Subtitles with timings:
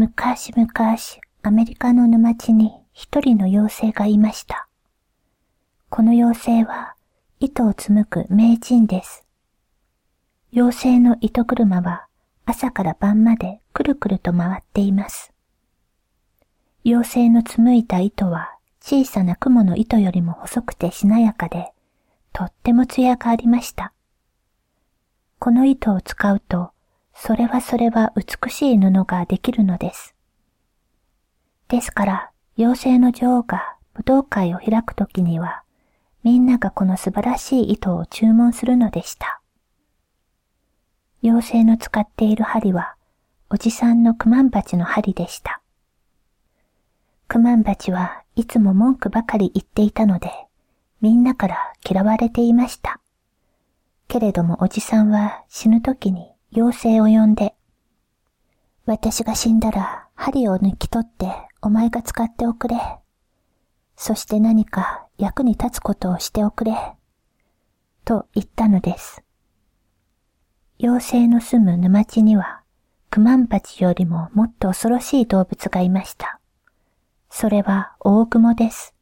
[0.00, 0.96] 昔々、
[1.42, 4.66] アメリカの沼地に一人の妖精がいました。
[5.90, 6.94] この妖精は
[7.38, 9.26] 糸を紡ぐ名人です。
[10.54, 12.06] 妖精の糸車は
[12.46, 15.34] 朝から晩までくるくると回っています。
[16.86, 21.74] 妖精の紡いだ糸は小さな雲の糸よりも細くてしなやかで、
[22.32, 23.92] とっても艶がありました。
[25.38, 26.70] この糸を使うと、
[27.14, 30.14] それはそれは美しい布ができるのです。
[31.68, 35.62] ですから、妖精の女王が武道会を開くときには、
[36.22, 39.40] みんながこの素晴らしい糸を注文するのでした。
[41.22, 42.96] 妖精の使っている針は、
[43.50, 45.60] おじさんのクマンバチの針でした。
[47.28, 50.30] クマンバチはいつも文句ばかり言っていたので、
[51.00, 53.00] みんなから嫌われていました。
[54.08, 57.54] けれどもおじさんは死ぬ時に妖精を呼んで、
[58.84, 61.32] 私が死んだら針を抜き取って
[61.62, 62.76] お前が使っておくれ。
[63.94, 66.74] そして何か役に立つことをしておくれ。
[68.04, 69.22] と言ったのです。
[70.80, 72.62] 妖精の住む沼地には、
[73.10, 76.40] クマンバチよりももっと恐ろしい動物がいました。
[77.28, 78.94] それは大雲です。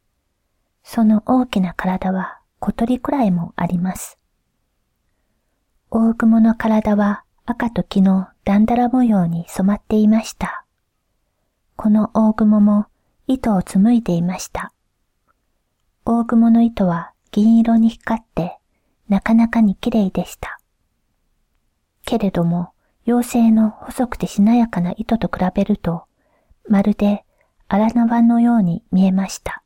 [0.82, 4.18] その大きな体は小鳥くらいもあります。
[5.90, 10.66] 大雲の体は赤と黄のだんだら模様に染まっていました。
[11.76, 12.84] この大雲も
[13.26, 14.70] 糸を紡いでいました。
[16.04, 18.58] 大雲の糸は銀色に光って
[19.08, 20.60] なかなかに綺麗でした。
[22.04, 22.72] けれども、
[23.06, 26.04] 妖精の細くてしなやかな糸と比べると、
[26.68, 27.24] まるで
[27.66, 29.62] 荒縄のように見えました。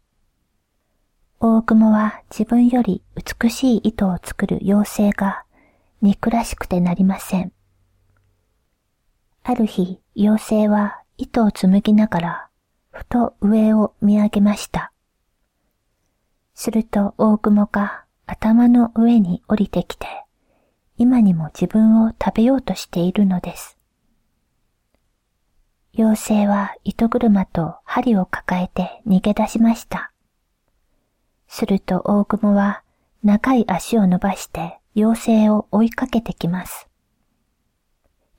[1.41, 5.42] 大雲は自分より美しい糸を作る妖精が
[6.00, 7.52] 憎らしくてなりません。
[9.45, 12.48] ある日、妖精は糸を紡ぎながら、
[12.91, 14.93] ふと上を見上げました。
[16.55, 20.07] すると大雲が頭の上に降りてきて、
[20.97, 23.79] 今にも自分を食べようとしているのです。
[25.98, 30.13] 妖精は糸車と針を抱えて逃げ出しました。
[31.48, 32.83] すると大雲は
[33.25, 36.89] 長い足を伸ばして妖精を追いかけてきます。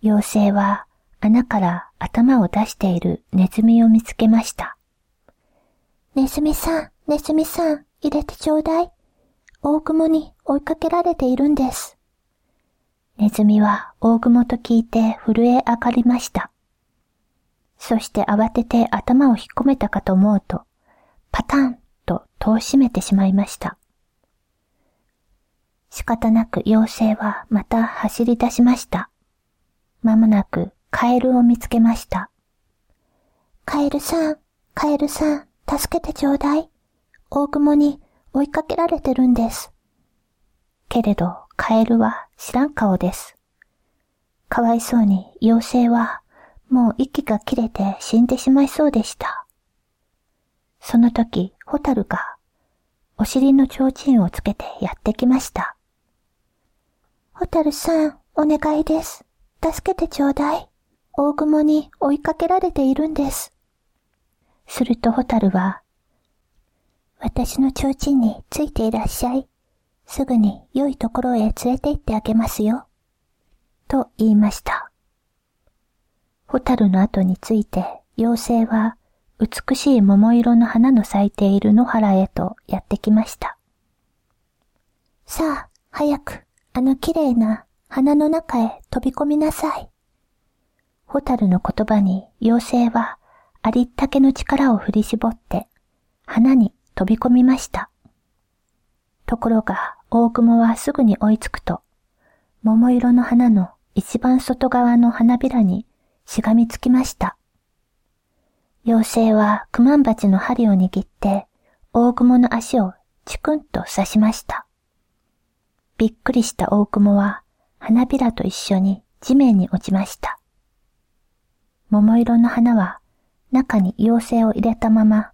[0.02, 0.88] 妖精は
[1.25, 4.75] 穴から頭を出しているネズミを見つけました。
[6.16, 8.91] ネズミさん、ネズミさん、入れてちょうだい。
[9.62, 11.97] 大雲に追いかけられているんです。
[13.16, 16.51] ネズミは大雲と聞いて震え上がりました。
[17.78, 20.63] そして慌てて頭を引っ込めたかと思うと、
[21.31, 23.78] パタンと戸を閉めてしまいました。
[25.89, 29.09] 仕方なく妖精はまた走り出しました。
[30.01, 32.30] まもなくカエルを見つけました。
[33.66, 34.38] カエルさん、
[34.76, 36.70] カエルさん、助けてちょうだい。
[37.31, 38.00] 大雲に
[38.31, 39.74] 追いかけられてるんです。
[40.90, 43.36] けれど、カエルは知らん顔です。
[44.50, 46.22] かわいそうに妖精は
[46.70, 49.48] もう息が切れて死んでしまいそうでした。
[50.80, 52.38] その時、ホタルが、
[53.18, 55.75] お尻の提灯をつけてやってきました。
[57.34, 59.25] ホタルさん、お願いです。
[59.60, 60.70] 助けてちょうだい。
[61.16, 63.53] 大雲に追いかけられているんです。
[64.66, 65.81] するとホタルは、
[67.19, 69.47] 私の提灯についていらっしゃい。
[70.06, 72.88] すぐに良いところへ連れて行ってあげますよ。
[73.88, 74.91] と言いました。
[76.47, 78.97] ホタルの後について妖精は
[79.40, 83.57] 美しい桃色の花の咲いている野原へとやってきました。
[85.25, 86.44] さあ、早く、
[86.74, 89.93] あの綺麗な花の中へ飛び込みなさい。
[91.13, 93.19] ホタルの言葉に妖精は
[93.62, 95.68] ありったけの力を振り絞って
[96.25, 97.91] 花に飛び込みました。
[99.28, 101.81] ところが大雲はすぐに追いつくと、
[102.63, 105.85] 桃色の花の一番外側の花びらに
[106.25, 107.38] しがみつきました。
[108.83, 111.45] 妖精はクマンバチの針を握って
[111.94, 112.95] 大雲の足を
[113.25, 114.65] チクンと刺しました。
[116.00, 117.44] びっくりした大雲は
[117.77, 120.32] 花びらと一緒に地面に落ちました。
[121.94, 123.00] 桃色の花は
[123.51, 125.31] 中に妖精を入れたまま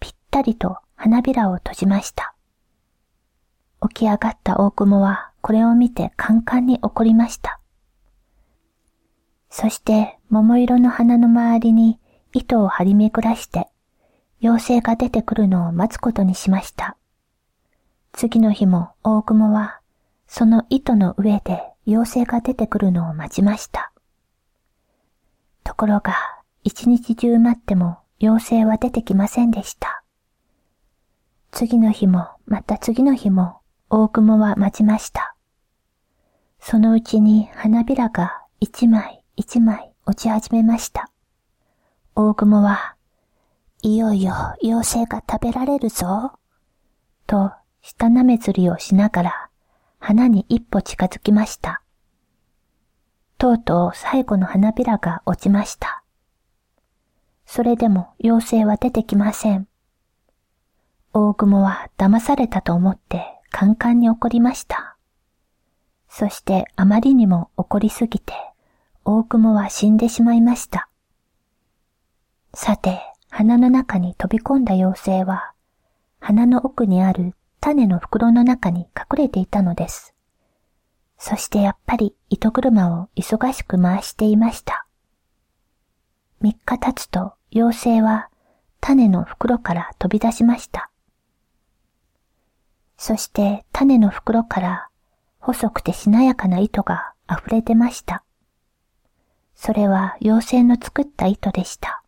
[0.00, 2.34] ぴったりと花びらを閉じました。
[3.88, 7.60] 起き上がった大雲はこれを見てカンカンに怒りました。
[9.50, 12.00] そして桃色の花の周りに
[12.32, 13.68] 糸を張り巡らして、
[14.42, 16.96] 妖精が出てくるのを待つことにしました。
[18.10, 19.78] 次の日も大雲は、
[20.26, 23.89] その糸の上で妖精が出てくるのを待ちました。
[25.80, 26.14] ところが、
[26.62, 30.04] 一日中待っても妖精は出てきませんでした。
[31.52, 35.34] 次の日もまた次の日も大雲は待ちました。
[36.58, 41.10] そのうちに花びらが一枚一枚落ち始めました。
[42.14, 42.94] 大雲は、
[43.80, 46.32] いよいよ妖精が食べられるぞ、
[47.26, 49.50] と舌舐め釣りをしながら
[49.98, 51.80] 花に一歩近づきました。
[53.40, 56.04] とうとう最後の花びらが落ちました。
[57.46, 59.66] それでも妖精は出てきません。
[61.14, 64.98] 大雲は騙されたと思ってカンカンに怒りました。
[66.10, 68.34] そしてあまりにも怒りすぎて、
[69.06, 70.90] 大雲は死んでしまいました。
[72.52, 73.00] さて、
[73.30, 75.54] 鼻の中に飛び込んだ妖精は、
[76.18, 80.14] 鼻の奥にある種の袋の中に隠れていたのです。
[81.22, 84.86] そしてやっぱり糸車を忙しく回していました。
[86.40, 88.30] 三日経つと妖精は
[88.80, 90.90] 種の袋から飛び出しました。
[92.96, 94.88] そして種の袋から
[95.40, 98.24] 細くてしなやかな糸が溢れ出ました。
[99.54, 102.02] それは妖精の作った糸でした。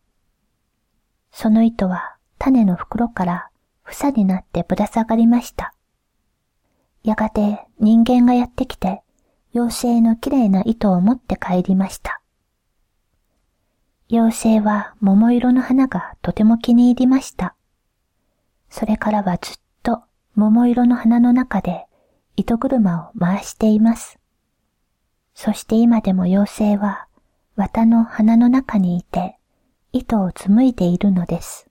[1.31, 3.49] その糸は種の袋から
[3.83, 5.75] 房になってぶら下がりました。
[7.03, 9.02] やがて人間がやってきて
[9.53, 12.21] 妖精のきれいな糸を持って帰りました。
[14.09, 17.55] 妖精は桃色の花がとても気に入りました。
[18.69, 20.01] それからはずっと
[20.35, 21.85] 桃色の花の中で
[22.35, 24.17] 糸車を回しています。
[25.35, 27.07] そして今でも妖精は
[27.55, 29.37] 綿の花の中にいて
[29.91, 31.69] 糸を紡いでいるのです。